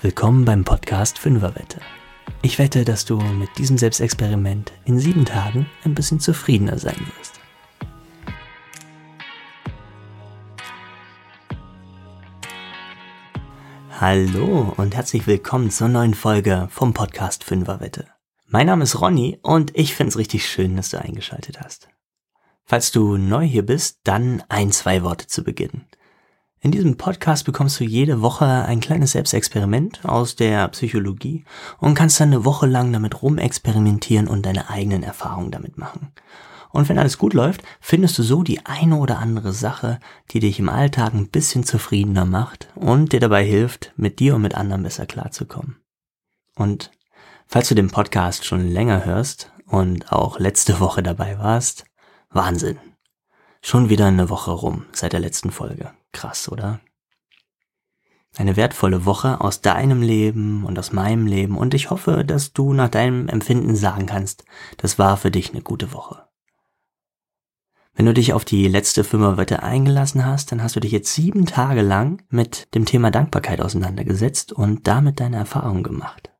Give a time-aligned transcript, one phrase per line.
[0.00, 1.80] Willkommen beim Podcast Fünferwette.
[2.40, 7.40] Ich wette, dass du mit diesem Selbstexperiment in sieben Tagen ein bisschen zufriedener sein wirst.
[13.90, 18.06] Hallo und herzlich willkommen zur neuen Folge vom Podcast Fünferwette.
[18.46, 21.88] Mein Name ist Ronny und ich find's richtig schön, dass du eingeschaltet hast.
[22.64, 25.86] Falls du neu hier bist, dann ein, zwei Worte zu Beginn.
[26.60, 31.44] In diesem Podcast bekommst du jede Woche ein kleines Selbstexperiment aus der Psychologie
[31.78, 36.12] und kannst dann eine Woche lang damit rumexperimentieren und deine eigenen Erfahrungen damit machen.
[36.70, 40.00] Und wenn alles gut läuft, findest du so die eine oder andere Sache,
[40.32, 44.42] die dich im Alltag ein bisschen zufriedener macht und dir dabei hilft, mit dir und
[44.42, 45.76] mit anderen besser klarzukommen.
[46.56, 46.90] Und
[47.46, 51.84] falls du den Podcast schon länger hörst und auch letzte Woche dabei warst,
[52.30, 52.78] Wahnsinn.
[53.62, 55.92] Schon wieder eine Woche rum seit der letzten Folge.
[56.12, 56.80] Krass, oder?
[58.36, 62.72] Eine wertvolle Woche aus deinem Leben und aus meinem Leben und ich hoffe, dass du
[62.72, 64.44] nach deinem Empfinden sagen kannst,
[64.76, 66.28] das war für dich eine gute Woche.
[67.94, 71.46] Wenn du dich auf die letzte Fünferwette eingelassen hast, dann hast du dich jetzt sieben
[71.46, 76.30] Tage lang mit dem Thema Dankbarkeit auseinandergesetzt und damit deine Erfahrungen gemacht.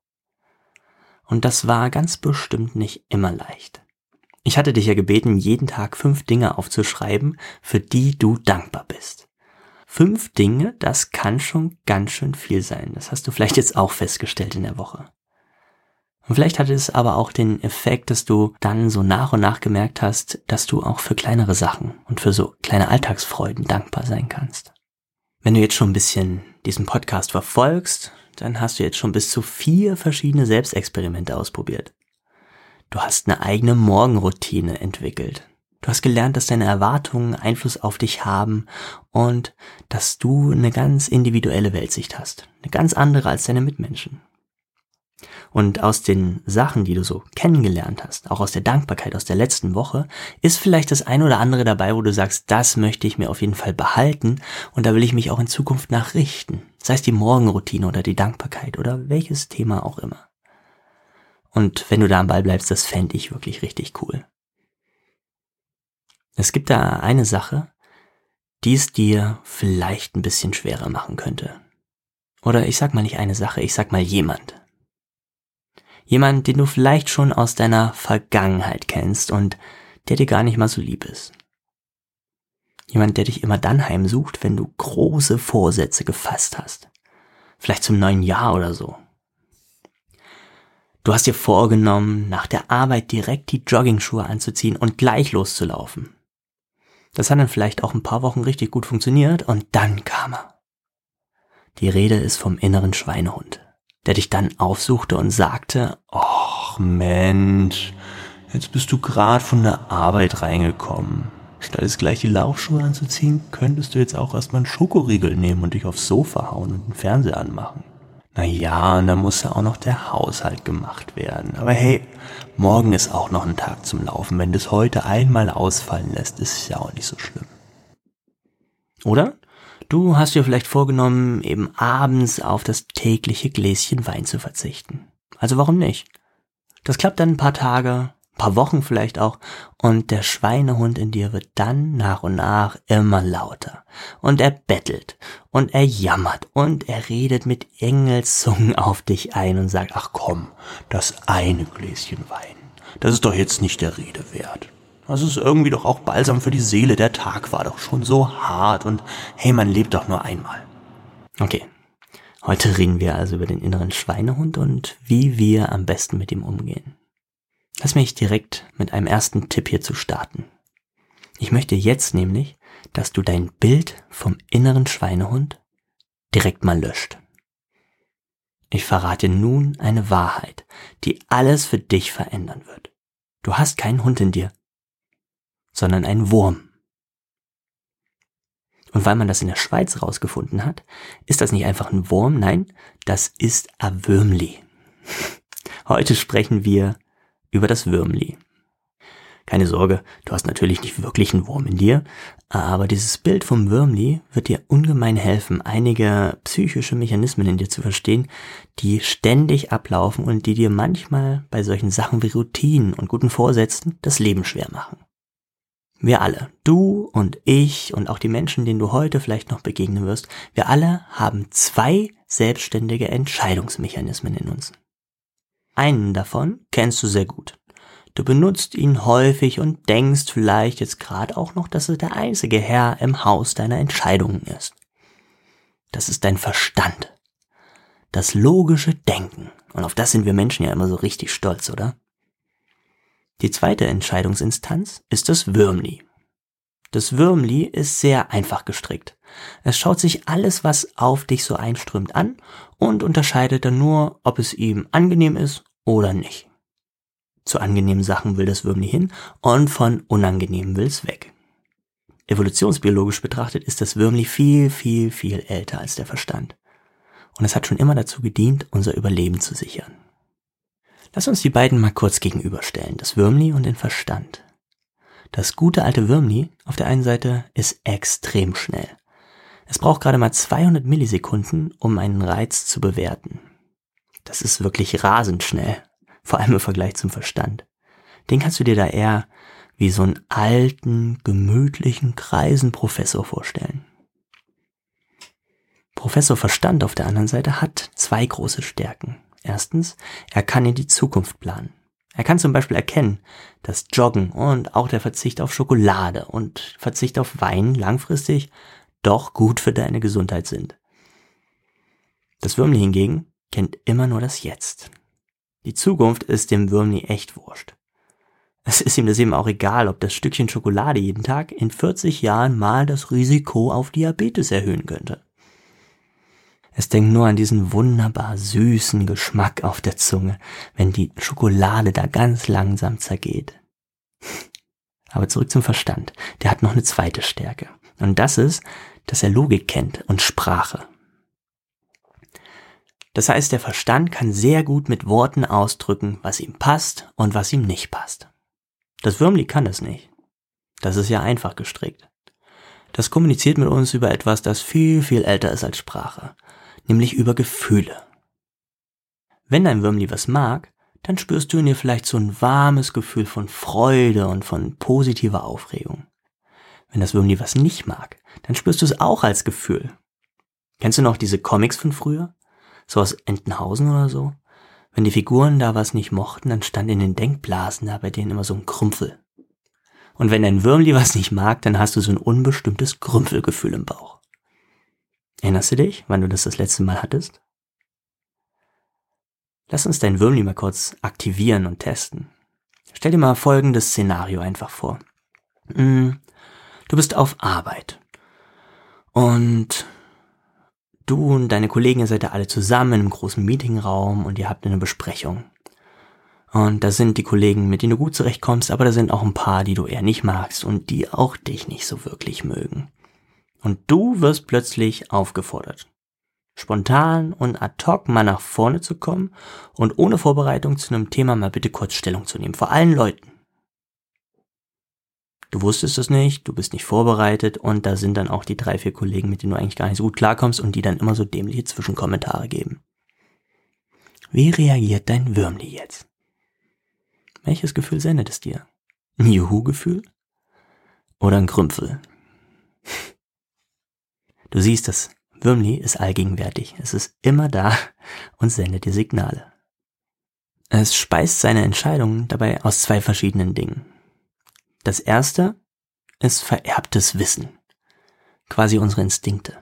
[1.26, 3.82] Und das war ganz bestimmt nicht immer leicht.
[4.44, 9.27] Ich hatte dich ja gebeten, jeden Tag fünf Dinge aufzuschreiben, für die du dankbar bist.
[9.90, 12.92] Fünf Dinge, das kann schon ganz schön viel sein.
[12.94, 15.06] Das hast du vielleicht jetzt auch festgestellt in der Woche.
[16.28, 19.60] Und vielleicht hatte es aber auch den Effekt, dass du dann so nach und nach
[19.60, 24.28] gemerkt hast, dass du auch für kleinere Sachen und für so kleine Alltagsfreuden dankbar sein
[24.28, 24.74] kannst.
[25.40, 29.30] Wenn du jetzt schon ein bisschen diesen Podcast verfolgst, dann hast du jetzt schon bis
[29.30, 31.94] zu vier verschiedene Selbstexperimente ausprobiert.
[32.90, 35.48] Du hast eine eigene Morgenroutine entwickelt.
[35.80, 38.66] Du hast gelernt, dass deine Erwartungen Einfluss auf dich haben
[39.10, 39.54] und
[39.88, 42.48] dass du eine ganz individuelle Weltsicht hast.
[42.62, 44.20] Eine ganz andere als deine Mitmenschen.
[45.50, 49.36] Und aus den Sachen, die du so kennengelernt hast, auch aus der Dankbarkeit aus der
[49.36, 50.06] letzten Woche,
[50.42, 53.40] ist vielleicht das ein oder andere dabei, wo du sagst, das möchte ich mir auf
[53.40, 54.40] jeden Fall behalten
[54.72, 56.62] und da will ich mich auch in Zukunft nachrichten.
[56.82, 60.28] Sei es die Morgenroutine oder die Dankbarkeit oder welches Thema auch immer.
[61.50, 64.24] Und wenn du da am Ball bleibst, das fände ich wirklich richtig cool.
[66.38, 67.66] Es gibt da eine Sache,
[68.62, 71.60] die es dir vielleicht ein bisschen schwerer machen könnte.
[72.42, 74.54] Oder ich sag mal nicht eine Sache, ich sag mal jemand.
[76.04, 79.58] Jemand, den du vielleicht schon aus deiner Vergangenheit kennst und
[80.08, 81.32] der dir gar nicht mal so lieb ist.
[82.86, 86.88] Jemand, der dich immer dann heimsucht, wenn du große Vorsätze gefasst hast.
[87.58, 88.96] Vielleicht zum neuen Jahr oder so.
[91.02, 96.14] Du hast dir vorgenommen, nach der Arbeit direkt die Joggingschuhe anzuziehen und gleich loszulaufen.
[97.18, 100.54] Das hat dann vielleicht auch ein paar Wochen richtig gut funktioniert und dann kam er.
[101.78, 103.60] Die Rede ist vom inneren Schweinehund,
[104.06, 107.92] der dich dann aufsuchte und sagte, ach Mensch,
[108.52, 111.32] jetzt bist du gerade von der Arbeit reingekommen.
[111.58, 115.74] Statt jetzt gleich die Laufschuhe anzuziehen, könntest du jetzt auch erstmal einen Schokoriegel nehmen und
[115.74, 117.82] dich aufs Sofa hauen und den Fernseher anmachen.
[118.38, 121.56] Na ja, und dann muss ja auch noch der Haushalt gemacht werden.
[121.56, 122.06] Aber hey,
[122.56, 124.38] morgen ist auch noch ein Tag zum Laufen.
[124.38, 127.46] Wenn du es heute einmal ausfallen lässt, ist es ja auch nicht so schlimm.
[129.04, 129.34] Oder?
[129.88, 135.08] Du hast dir vielleicht vorgenommen, eben abends auf das tägliche Gläschen Wein zu verzichten.
[135.38, 136.06] Also warum nicht?
[136.84, 139.38] Das klappt dann ein paar Tage, paar Wochen vielleicht auch,
[139.82, 143.84] und der Schweinehund in dir wird dann nach und nach immer lauter.
[144.20, 145.18] Und er bettelt
[145.50, 150.48] und er jammert und er redet mit Engelszungen auf dich ein und sagt, ach komm,
[150.88, 152.56] das eine Gläschen Wein,
[153.00, 154.68] das ist doch jetzt nicht der Rede wert.
[155.06, 158.30] Das ist irgendwie doch auch balsam für die Seele, der Tag war doch schon so
[158.30, 159.02] hart und
[159.36, 160.62] hey, man lebt doch nur einmal.
[161.40, 161.64] Okay,
[162.44, 166.42] heute reden wir also über den inneren Schweinehund und wie wir am besten mit ihm
[166.42, 166.97] umgehen.
[167.80, 170.50] Lass mich direkt mit einem ersten Tipp hier zu starten.
[171.38, 172.58] Ich möchte jetzt nämlich,
[172.92, 175.62] dass du dein Bild vom inneren Schweinehund
[176.34, 177.18] direkt mal löscht.
[178.70, 180.66] Ich verrate nun eine Wahrheit,
[181.04, 182.92] die alles für dich verändern wird.
[183.42, 184.52] Du hast keinen Hund in dir,
[185.72, 186.68] sondern einen Wurm.
[188.92, 190.84] Und weil man das in der Schweiz rausgefunden hat,
[191.26, 192.72] ist das nicht einfach ein Wurm, nein,
[193.04, 194.62] das ist ein Würmli.
[195.88, 196.98] Heute sprechen wir
[197.50, 198.38] über das Würmli.
[199.48, 202.04] Keine Sorge, du hast natürlich nicht wirklich einen Wurm in dir,
[202.50, 207.80] aber dieses Bild vom Würmli wird dir ungemein helfen, einige psychische Mechanismen in dir zu
[207.80, 208.28] verstehen,
[208.78, 213.98] die ständig ablaufen und die dir manchmal bei solchen Sachen wie Routinen und guten Vorsätzen
[214.02, 214.98] das Leben schwer machen.
[215.98, 220.04] Wir alle, du und ich und auch die Menschen, denen du heute vielleicht noch begegnen
[220.04, 224.72] wirst, wir alle haben zwei selbstständige Entscheidungsmechanismen in uns.
[225.78, 227.56] Einen davon kennst du sehr gut.
[228.16, 232.58] Du benutzt ihn häufig und denkst vielleicht jetzt gerade auch noch, dass es der einzige
[232.58, 234.74] Herr im Haus deiner Entscheidungen ist.
[235.92, 237.16] Das ist dein Verstand.
[238.10, 239.52] Das logische Denken.
[239.72, 241.94] Und auf das sind wir Menschen ja immer so richtig stolz, oder?
[243.40, 246.02] Die zweite Entscheidungsinstanz ist das Würmli.
[246.90, 249.16] Das Würmli ist sehr einfach gestrickt.
[249.62, 252.38] Es schaut sich alles, was auf dich so einströmt, an
[252.78, 256.48] und unterscheidet dann nur, ob es ihm angenehm ist oder nicht.
[257.44, 261.32] Zu angenehmen Sachen will das Würmli hin und von unangenehmen will es weg.
[262.26, 266.56] Evolutionsbiologisch betrachtet ist das Würmli viel, viel, viel älter als der Verstand.
[267.38, 269.94] Und es hat schon immer dazu gedient, unser Überleben zu sichern.
[271.14, 274.44] Lass uns die beiden mal kurz gegenüberstellen, das Würmli und den Verstand.
[275.32, 278.88] Das gute alte Würmli auf der einen Seite ist extrem schnell.
[279.64, 283.40] Es braucht gerade mal 200 Millisekunden, um einen Reiz zu bewerten.
[284.28, 285.82] Das ist wirklich rasend schnell,
[286.22, 287.66] vor allem im Vergleich zum Verstand.
[288.28, 289.26] Den kannst du dir da eher
[289.78, 293.86] wie so einen alten, gemütlichen, kreisen Professor vorstellen.
[295.94, 299.16] Professor Verstand auf der anderen Seite hat zwei große Stärken.
[299.42, 299.96] Erstens,
[300.30, 301.72] er kann in die Zukunft planen.
[302.12, 303.20] Er kann zum Beispiel erkennen,
[303.62, 308.50] dass Joggen und auch der Verzicht auf Schokolade und Verzicht auf Wein langfristig
[309.02, 310.76] doch gut für deine Gesundheit sind.
[312.40, 314.90] Das Würmli hingegen kennt immer nur das Jetzt.
[315.64, 317.74] Die Zukunft ist dem Würmli echt wurscht.
[318.64, 322.20] Es ist ihm das eben auch egal, ob das Stückchen Schokolade jeden Tag in 40
[322.20, 325.24] Jahren mal das Risiko auf Diabetes erhöhen könnte.
[326.72, 330.38] Es denkt nur an diesen wunderbar süßen Geschmack auf der Zunge,
[330.76, 333.58] wenn die Schokolade da ganz langsam zergeht.
[335.10, 336.12] Aber zurück zum Verstand.
[336.42, 337.68] Der hat noch eine zweite Stärke.
[337.98, 338.62] Und das ist,
[339.06, 340.86] dass er Logik kennt und Sprache.
[343.14, 347.52] Das heißt, der Verstand kann sehr gut mit Worten ausdrücken, was ihm passt und was
[347.52, 348.28] ihm nicht passt.
[349.02, 350.10] Das Würmli kann das nicht.
[350.80, 352.08] Das ist ja einfach gestrickt.
[352.92, 356.34] Das kommuniziert mit uns über etwas, das viel, viel älter ist als Sprache
[356.88, 358.02] nämlich über Gefühle.
[359.46, 360.72] Wenn dein Würmli was mag,
[361.02, 365.44] dann spürst du in dir vielleicht so ein warmes Gefühl von Freude und von positiver
[365.44, 366.06] Aufregung.
[366.90, 369.92] Wenn das Würmli was nicht mag, dann spürst du es auch als Gefühl.
[370.80, 372.34] Kennst du noch diese Comics von früher?
[372.88, 374.32] So aus Entenhausen oder so?
[374.92, 378.32] Wenn die Figuren da was nicht mochten, dann stand in den Denkblasen da bei denen
[378.32, 379.20] immer so ein Krümpfel.
[380.14, 383.84] Und wenn dein Würmli was nicht mag, dann hast du so ein unbestimmtes Krümpfelgefühl im
[383.84, 384.18] Bauch.
[385.40, 387.40] Erinnerst du dich, wann du das das letzte Mal hattest?
[389.70, 392.30] Lass uns dein Würmli mal kurz aktivieren und testen.
[392.92, 394.98] Stell dir mal folgendes Szenario einfach vor.
[395.74, 396.18] Hm,
[396.88, 398.00] du bist auf Arbeit
[399.12, 399.86] und
[401.10, 404.66] du und deine Kollegen, ihr seid da alle zusammen einem großen Meetingraum und ihr habt
[404.66, 405.44] eine Besprechung.
[406.52, 409.34] Und da sind die Kollegen, mit denen du gut zurechtkommst, aber da sind auch ein
[409.34, 412.88] paar, die du eher nicht magst und die auch dich nicht so wirklich mögen.
[413.60, 415.88] Und du wirst plötzlich aufgefordert,
[416.54, 419.34] spontan und ad hoc mal nach vorne zu kommen
[419.74, 423.27] und ohne Vorbereitung zu einem Thema mal bitte kurz Stellung zu nehmen, vor allen Leuten.
[425.50, 428.76] Du wusstest es nicht, du bist nicht vorbereitet und da sind dann auch die drei,
[428.76, 431.14] vier Kollegen, mit denen du eigentlich gar nicht so gut klarkommst und die dann immer
[431.14, 432.82] so dämliche Zwischenkommentare geben.
[434.30, 436.06] Wie reagiert dein Würmli jetzt?
[437.44, 438.66] Welches Gefühl sendet es dir?
[439.16, 440.02] Ein Juhu-Gefühl?
[441.18, 442.00] Oder ein Krümpfel?
[444.50, 445.10] Du siehst, das
[445.42, 446.76] Würmli ist allgegenwärtig.
[446.78, 447.76] Es ist immer da
[448.38, 449.52] und sendet dir Signale.
[450.70, 453.84] Es speist seine Entscheidungen dabei aus zwei verschiedenen Dingen.
[454.88, 455.54] Das erste
[456.18, 457.58] ist vererbtes Wissen.
[458.48, 459.58] Quasi unsere Instinkte.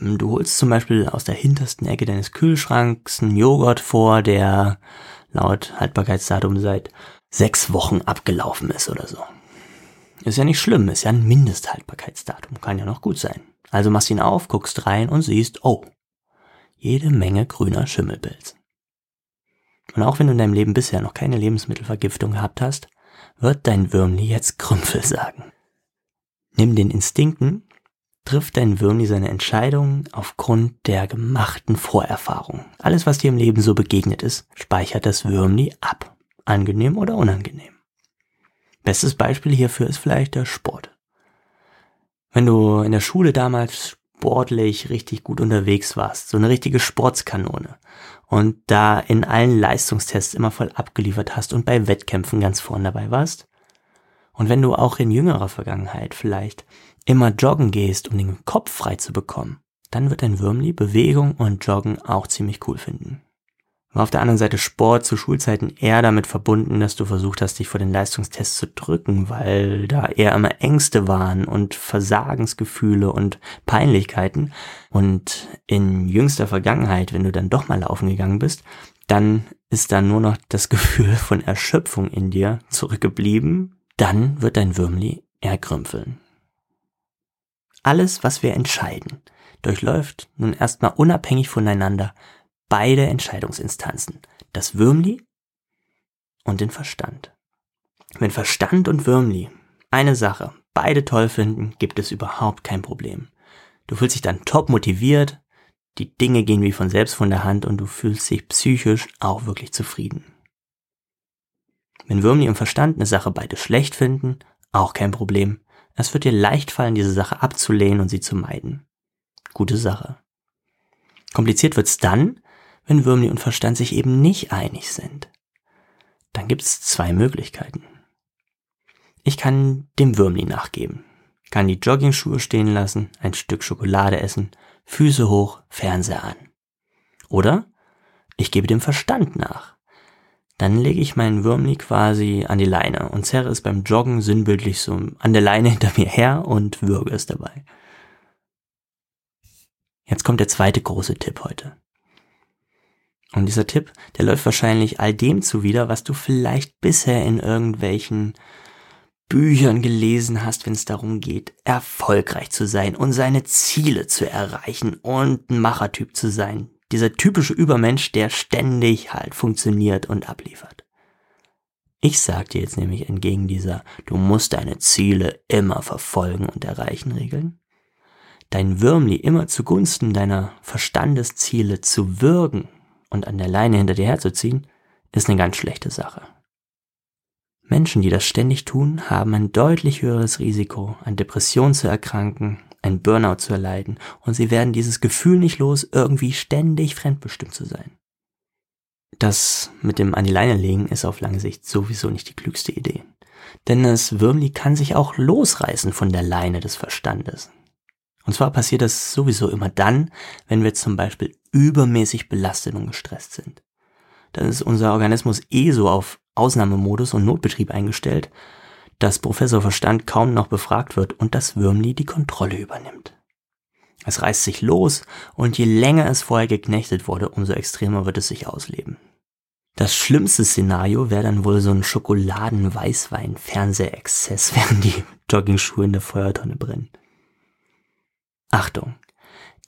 [0.00, 4.80] Du holst zum Beispiel aus der hintersten Ecke deines Kühlschranks einen Joghurt vor, der
[5.30, 6.90] laut Haltbarkeitsdatum seit
[7.30, 9.22] sechs Wochen abgelaufen ist oder so.
[10.24, 13.40] Ist ja nicht schlimm, ist ja ein Mindesthaltbarkeitsdatum, kann ja noch gut sein.
[13.70, 15.84] Also machst ihn auf, guckst rein und siehst, oh,
[16.74, 18.56] jede Menge grüner Schimmelpilz.
[19.94, 22.88] Und auch wenn du in deinem Leben bisher noch keine Lebensmittelvergiftung gehabt hast,
[23.40, 25.52] wird dein Würmli jetzt Krümpfel sagen.
[26.56, 27.68] Nimm den Instinkten,
[28.24, 32.64] trifft dein Würmli seine Entscheidungen aufgrund der gemachten Vorerfahrung.
[32.78, 36.16] Alles, was dir im Leben so begegnet ist, speichert das Würmli ab.
[36.44, 37.74] Angenehm oder unangenehm.
[38.82, 40.90] Bestes Beispiel hierfür ist vielleicht der Sport.
[42.32, 47.78] Wenn du in der Schule damals sportlich richtig gut unterwegs warst, so eine richtige Sportskanone
[48.28, 53.10] und da in allen Leistungstests immer voll abgeliefert hast und bei Wettkämpfen ganz vorn dabei
[53.10, 53.48] warst
[54.32, 56.64] Und wenn du auch in jüngerer Vergangenheit vielleicht
[57.06, 61.64] immer joggen gehst, um den Kopf frei zu bekommen, dann wird dein Würmli Bewegung und
[61.66, 63.22] Joggen auch ziemlich cool finden.
[63.92, 67.58] War auf der anderen Seite Sport zu Schulzeiten eher damit verbunden, dass du versucht hast,
[67.58, 73.40] dich vor den Leistungstests zu drücken, weil da eher immer Ängste waren und Versagensgefühle und
[73.64, 74.52] Peinlichkeiten.
[74.90, 78.62] Und in jüngster Vergangenheit, wenn du dann doch mal laufen gegangen bist,
[79.06, 84.76] dann ist da nur noch das Gefühl von Erschöpfung in dir zurückgeblieben, dann wird dein
[84.76, 86.20] Würmli erkrümpeln.
[87.82, 89.22] Alles, was wir entscheiden,
[89.62, 92.14] durchläuft nun erstmal unabhängig voneinander
[92.68, 94.20] beide Entscheidungsinstanzen,
[94.52, 95.26] das Würmli
[96.44, 97.34] und den Verstand.
[98.18, 99.50] Wenn Verstand und Würmli
[99.90, 103.28] eine Sache beide toll finden, gibt es überhaupt kein Problem.
[103.86, 105.40] Du fühlst dich dann top motiviert,
[105.98, 109.46] die Dinge gehen wie von selbst von der Hand und du fühlst dich psychisch auch
[109.46, 110.24] wirklich zufrieden.
[112.06, 114.38] Wenn Würmli und Verstand eine Sache beide schlecht finden,
[114.72, 115.60] auch kein Problem.
[115.94, 118.86] Es wird dir leicht fallen, diese Sache abzulehnen und sie zu meiden.
[119.52, 120.18] Gute Sache.
[121.34, 122.40] Kompliziert wird's dann,
[122.88, 125.30] wenn Würmli und Verstand sich eben nicht einig sind.
[126.32, 127.84] Dann gibt's zwei Möglichkeiten.
[129.22, 131.04] Ich kann dem Würmli nachgeben,
[131.50, 134.50] kann die Joggingschuhe stehen lassen, ein Stück Schokolade essen,
[134.86, 136.36] Füße hoch, Fernseher an.
[137.28, 137.66] Oder
[138.38, 139.76] ich gebe dem Verstand nach.
[140.56, 144.80] Dann lege ich meinen Würmli quasi an die Leine und zerre es beim Joggen sinnbildlich
[144.80, 147.64] so an der Leine hinter mir her und würge es dabei.
[150.06, 151.76] Jetzt kommt der zweite große Tipp heute.
[153.32, 158.34] Und dieser Tipp, der läuft wahrscheinlich all dem zuwider, was du vielleicht bisher in irgendwelchen
[159.28, 164.94] Büchern gelesen hast, wenn es darum geht, erfolgreich zu sein und seine Ziele zu erreichen
[164.94, 166.70] und ein Machertyp zu sein.
[166.90, 170.86] Dieser typische Übermensch, der ständig halt funktioniert und abliefert.
[172.00, 177.12] Ich sag dir jetzt nämlich entgegen dieser, du musst deine Ziele immer verfolgen und erreichen
[177.12, 177.60] Regeln,
[178.48, 182.68] dein Würmli immer zugunsten deiner Verstandesziele zu würgen
[183.10, 184.66] und an der Leine hinter dir herzuziehen,
[185.12, 186.22] ist eine ganz schlechte Sache.
[187.62, 193.02] Menschen, die das ständig tun, haben ein deutlich höheres Risiko, an Depressionen zu erkranken, ein
[193.02, 197.98] Burnout zu erleiden und sie werden dieses Gefühl nicht los, irgendwie ständig fremdbestimmt zu sein.
[199.18, 202.72] Das mit dem an die Leine legen ist auf lange Sicht sowieso nicht die klügste
[202.72, 203.04] Idee.
[203.66, 207.50] Denn das Würmli kann sich auch losreißen von der Leine des Verstandes.
[208.28, 210.10] Und zwar passiert das sowieso immer dann,
[210.48, 213.62] wenn wir zum Beispiel übermäßig belastet und gestresst sind.
[214.34, 218.28] Dann ist unser Organismus eh so auf Ausnahmemodus und Notbetrieb eingestellt,
[218.98, 223.16] dass Professor Verstand kaum noch befragt wird und das Würmli die Kontrolle übernimmt.
[224.04, 225.04] Es reißt sich los
[225.34, 228.98] und je länger es vorher geknechtet wurde, umso extremer wird es sich ausleben.
[229.74, 236.56] Das schlimmste Szenario wäre dann wohl so ein Schokoladen-Weißwein-Fernsehexzess, während die Joggingschuhe in der Feuertonne
[236.56, 236.90] brennen.
[238.50, 238.96] Achtung!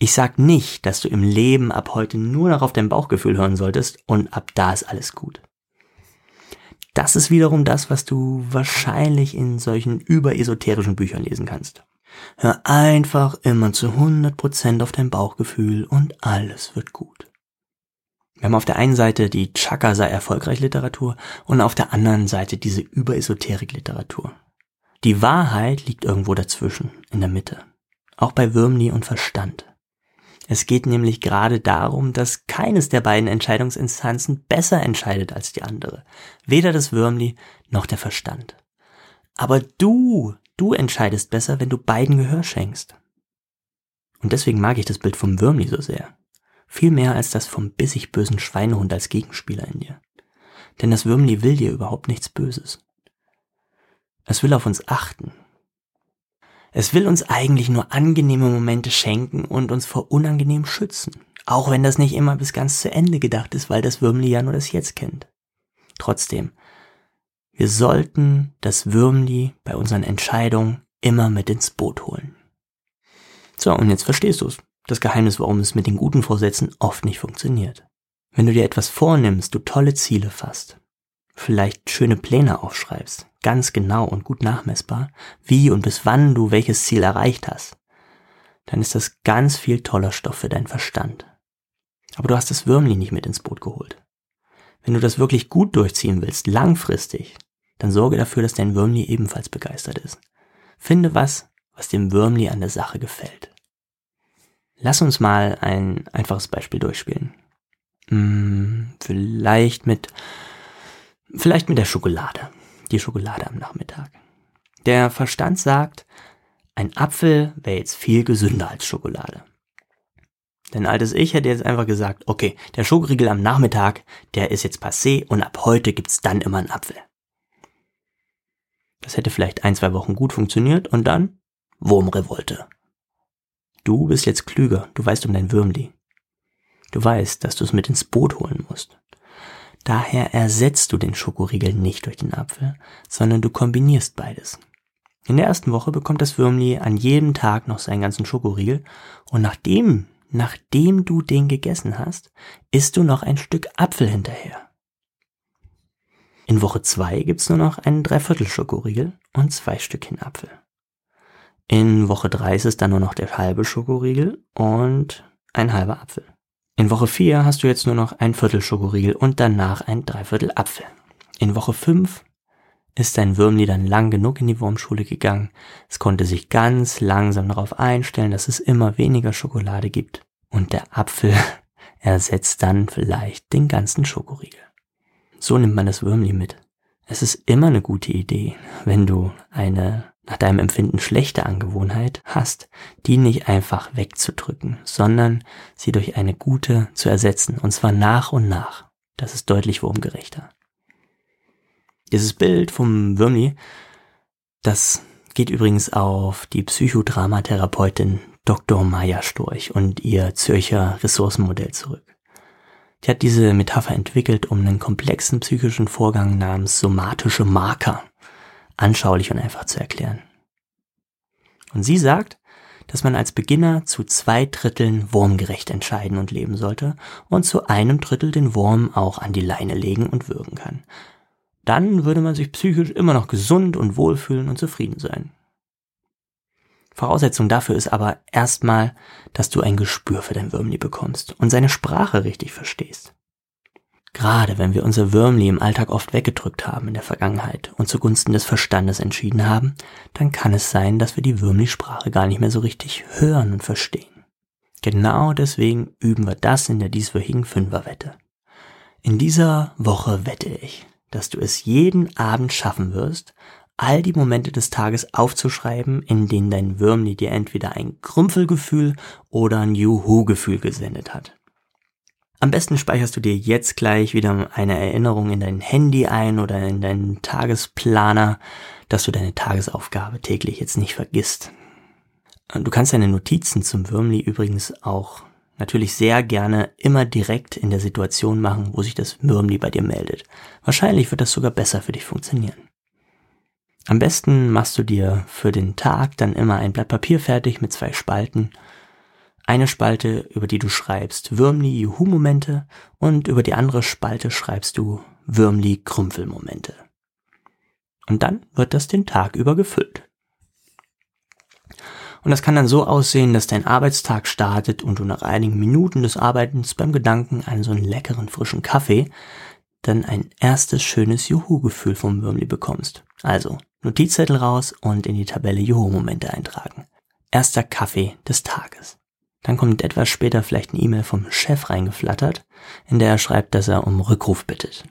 [0.02, 3.56] Ich sag nicht, dass du im Leben ab heute nur noch auf dein Bauchgefühl hören
[3.56, 5.42] solltest und ab da ist alles gut.
[6.94, 11.84] Das ist wiederum das, was du wahrscheinlich in solchen überesoterischen Büchern lesen kannst.
[12.38, 17.30] Hör einfach immer zu 100% auf dein Bauchgefühl und alles wird gut.
[18.36, 22.26] Wir haben auf der einen Seite die Chaka sei erfolgreich Literatur und auf der anderen
[22.26, 24.32] Seite diese Überesoterik Literatur.
[25.04, 27.58] Die Wahrheit liegt irgendwo dazwischen, in der Mitte
[28.20, 29.66] auch bei Würmli und Verstand.
[30.46, 36.04] Es geht nämlich gerade darum, dass keines der beiden Entscheidungsinstanzen besser entscheidet als die andere.
[36.44, 37.36] Weder das Würmli
[37.68, 38.56] noch der Verstand.
[39.36, 42.96] Aber du, du entscheidest besser, wenn du beiden Gehör schenkst.
[44.22, 46.16] Und deswegen mag ich das Bild vom Würmli so sehr.
[46.66, 50.00] Viel mehr als das vom bissig bösen Schweinehund als Gegenspieler in dir.
[50.82, 52.84] Denn das Würmli will dir überhaupt nichts Böses.
[54.24, 55.32] Es will auf uns achten,
[56.72, 61.12] es will uns eigentlich nur angenehme Momente schenken und uns vor unangenehm schützen.
[61.46, 64.42] Auch wenn das nicht immer bis ganz zu Ende gedacht ist, weil das Würmli ja
[64.42, 65.26] nur das Jetzt kennt.
[65.98, 66.52] Trotzdem,
[67.52, 72.36] wir sollten das Würmli bei unseren Entscheidungen immer mit ins Boot holen.
[73.56, 74.58] So, und jetzt verstehst du es.
[74.86, 77.86] Das Geheimnis, warum es mit den guten Vorsätzen oft nicht funktioniert.
[78.32, 80.80] Wenn du dir etwas vornimmst, du tolle Ziele fasst,
[81.34, 85.10] vielleicht schöne Pläne aufschreibst, ganz genau und gut nachmessbar,
[85.42, 87.76] wie und bis wann du welches Ziel erreicht hast,
[88.66, 91.26] dann ist das ganz viel toller Stoff für deinen Verstand.
[92.16, 93.96] Aber du hast das Würmli nicht mit ins Boot geholt.
[94.82, 97.36] Wenn du das wirklich gut durchziehen willst, langfristig,
[97.78, 100.20] dann sorge dafür, dass dein Würmli ebenfalls begeistert ist.
[100.78, 103.54] Finde was, was dem Würmli an der Sache gefällt.
[104.76, 107.34] Lass uns mal ein einfaches Beispiel durchspielen.
[108.08, 110.08] Hm, vielleicht mit,
[111.34, 112.50] vielleicht mit der Schokolade
[112.90, 114.10] die Schokolade am Nachmittag.
[114.86, 116.06] Der Verstand sagt,
[116.74, 119.44] ein Apfel wäre jetzt viel gesünder als Schokolade.
[120.72, 124.04] Denn altes Ich hätte jetzt einfach gesagt, okay, der Schokoriegel am Nachmittag,
[124.34, 126.96] der ist jetzt passé und ab heute gibt's dann immer einen Apfel.
[129.00, 131.40] Das hätte vielleicht ein, zwei Wochen gut funktioniert und dann
[131.80, 132.68] Wurmrevolte.
[133.84, 135.92] Du bist jetzt klüger, du weißt um dein Würmli.
[136.92, 139.00] Du weißt, dass du es mit ins Boot holen musst.
[139.84, 142.74] Daher ersetzt du den Schokoriegel nicht durch den Apfel,
[143.08, 144.58] sondern du kombinierst beides.
[145.26, 148.84] In der ersten Woche bekommt das Würmli an jedem Tag noch seinen ganzen Schokoriegel
[149.30, 152.32] und nachdem, nachdem du den gegessen hast,
[152.70, 154.70] isst du noch ein Stück Apfel hinterher.
[156.46, 160.50] In Woche zwei gibt's nur noch einen Dreiviertel Schokoriegel und zwei Stückchen Apfel.
[161.68, 166.24] In Woche drei ist es dann nur noch der halbe Schokoriegel und ein halber Apfel.
[166.80, 170.50] In Woche vier hast du jetzt nur noch ein Viertel Schokoriegel und danach ein Dreiviertel
[170.54, 170.86] Apfel.
[171.38, 172.24] In Woche fünf
[172.94, 175.50] ist dein Würmli dann lang genug in die Wurmschule gegangen.
[175.90, 180.22] Es konnte sich ganz langsam darauf einstellen, dass es immer weniger Schokolade gibt.
[180.48, 181.34] Und der Apfel
[181.98, 184.60] ersetzt dann vielleicht den ganzen Schokoriegel.
[185.38, 186.56] So nimmt man das Würmli mit.
[187.04, 188.56] Es ist immer eine gute Idee,
[188.86, 192.68] wenn du eine nach deinem Empfinden schlechte Angewohnheit hast,
[193.04, 195.42] die nicht einfach wegzudrücken, sondern
[195.74, 198.88] sie durch eine gute zu ersetzen, und zwar nach und nach.
[199.16, 200.48] Das ist deutlich wurmgerechter.
[202.12, 203.56] Dieses Bild vom Würmli,
[204.62, 205.02] das
[205.34, 208.84] geht übrigens auf die Psychodramatherapeutin Dr.
[208.84, 212.04] Maya Storch und ihr Zürcher Ressourcenmodell zurück.
[213.02, 218.04] Die hat diese Metapher entwickelt, um einen komplexen psychischen Vorgang namens somatische Marker
[218.80, 220.20] anschaulich und einfach zu erklären.
[221.72, 222.38] Und sie sagt,
[222.86, 226.96] dass man als Beginner zu zwei Dritteln wurmgerecht entscheiden und leben sollte
[227.28, 230.82] und zu einem Drittel den Wurm auch an die Leine legen und würgen kann
[231.64, 235.30] dann würde man sich psychisch immer noch gesund und wohlfühlen und zufrieden sein.
[236.92, 238.94] Voraussetzung dafür ist aber erstmal,
[239.32, 243.14] dass du ein Gespür für dein Würmli bekommst und seine Sprache richtig verstehst.
[244.12, 248.32] Gerade wenn wir unser Würmli im Alltag oft weggedrückt haben in der Vergangenheit und zugunsten
[248.32, 249.76] des Verstandes entschieden haben,
[250.14, 253.62] dann kann es sein, dass wir die Würmli-Sprache gar nicht mehr so richtig hören und
[253.62, 254.24] verstehen.
[254.82, 258.14] Genau deswegen üben wir das in der dieswöchigen Fünferwette.
[259.02, 263.34] In dieser Woche wette ich, dass du es jeden Abend schaffen wirst,
[263.76, 268.94] all die Momente des Tages aufzuschreiben, in denen dein Würmli dir entweder ein Krümpfelgefühl
[269.30, 271.39] oder ein Juhu-Gefühl gesendet hat.
[272.40, 276.58] Am besten speicherst du dir jetzt gleich wieder eine Erinnerung in dein Handy ein oder
[276.66, 278.38] in deinen Tagesplaner,
[278.88, 281.52] dass du deine Tagesaufgabe täglich jetzt nicht vergisst.
[282.54, 285.22] Du kannst deine Notizen zum Würmli übrigens auch
[285.58, 289.82] natürlich sehr gerne immer direkt in der Situation machen, wo sich das Mürmli bei dir
[289.82, 290.24] meldet.
[290.64, 292.70] Wahrscheinlich wird das sogar besser für dich funktionieren.
[293.86, 297.72] Am besten machst du dir für den Tag dann immer ein Blatt Papier fertig mit
[297.72, 298.50] zwei Spalten.
[299.46, 302.66] Eine Spalte, über die du schreibst Würmli Juhu-Momente
[302.98, 306.74] und über die andere Spalte schreibst du Würmli Krümpfelmomente.
[308.08, 310.08] Und dann wird das den Tag über gefüllt.
[312.22, 316.02] Und das kann dann so aussehen, dass dein Arbeitstag startet und du nach einigen Minuten
[316.02, 319.10] des Arbeitens beim Gedanken an so einen leckeren frischen Kaffee
[319.82, 323.04] dann ein erstes schönes Juhu-Gefühl vom Würmli bekommst.
[323.22, 326.86] Also Notizzettel raus und in die Tabelle Juhu-Momente eintragen.
[327.30, 328.99] Erster Kaffee des Tages.
[329.42, 332.44] Dann kommt etwas später vielleicht eine E-Mail vom Chef reingeflattert,
[332.86, 334.84] in der er schreibt, dass er um Rückruf bittet.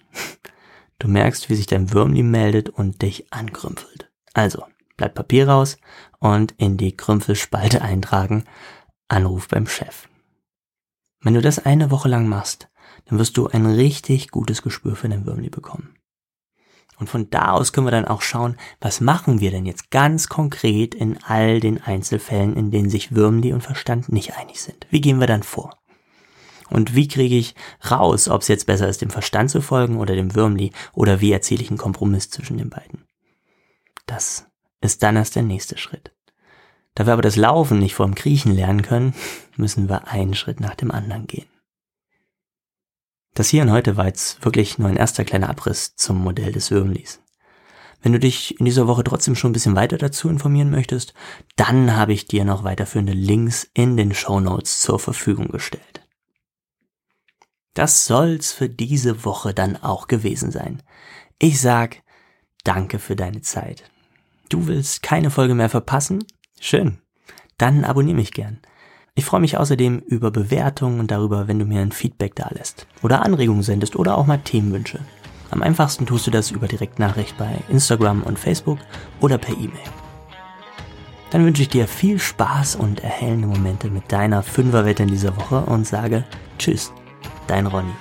[0.98, 4.12] Du merkst, wie sich dein Würmli meldet und dich ankrümpelt.
[4.34, 4.64] Also,
[4.98, 5.78] Blatt Papier raus
[6.20, 8.44] und in die Krümpfelspalte eintragen,
[9.08, 10.08] Anruf beim Chef.
[11.22, 12.70] Wenn du das eine Woche lang machst,
[13.06, 15.96] dann wirst du ein richtig gutes Gespür für den Würmli bekommen.
[17.00, 20.28] Und von da aus können wir dann auch schauen, was machen wir denn jetzt ganz
[20.28, 24.86] konkret in all den Einzelfällen, in denen sich Würmli und Verstand nicht einig sind.
[24.90, 25.78] Wie gehen wir dann vor?
[26.70, 27.56] Und wie kriege ich
[27.90, 31.32] raus, ob es jetzt besser ist, dem Verstand zu folgen oder dem Würmli, oder wie
[31.32, 33.06] erziele ich einen Kompromiss zwischen den beiden?
[34.06, 34.46] Das
[34.82, 36.12] ist dann erst der nächste Schritt.
[36.96, 39.14] Da wir aber das Laufen nicht vorm Kriechen lernen können,
[39.56, 41.48] müssen wir einen Schritt nach dem anderen gehen.
[43.34, 46.72] Das hier und heute war jetzt wirklich nur ein erster kleiner Abriss zum Modell des
[46.72, 47.22] Würmlis.
[48.02, 51.14] Wenn du dich in dieser Woche trotzdem schon ein bisschen weiter dazu informieren möchtest,
[51.56, 56.08] dann habe ich dir noch weiterführende Links in den Show Notes zur Verfügung gestellt.
[57.74, 60.82] Das soll's für diese Woche dann auch gewesen sein.
[61.40, 62.02] Ich sag
[62.64, 63.90] Danke für deine Zeit.
[64.50, 66.24] Du willst keine Folge mehr verpassen?
[66.60, 67.00] Schön.
[67.58, 68.60] Dann abonniere mich gern.
[69.20, 72.88] Ich freue mich außerdem über Bewertungen und darüber, wenn du mir ein Feedback da lässt
[73.02, 75.00] oder Anregungen sendest oder auch mal Themenwünsche.
[75.52, 78.80] Am einfachsten tust du das über Direktnachricht bei Instagram und Facebook
[79.20, 79.90] oder per E-Mail.
[81.32, 85.66] Dann wünsche ich dir viel Spaß und erhellende Momente mit deiner Fünferwette in dieser Woche
[85.66, 86.24] und sage
[86.58, 86.94] Tschüss,
[87.48, 87.92] dein Ronny.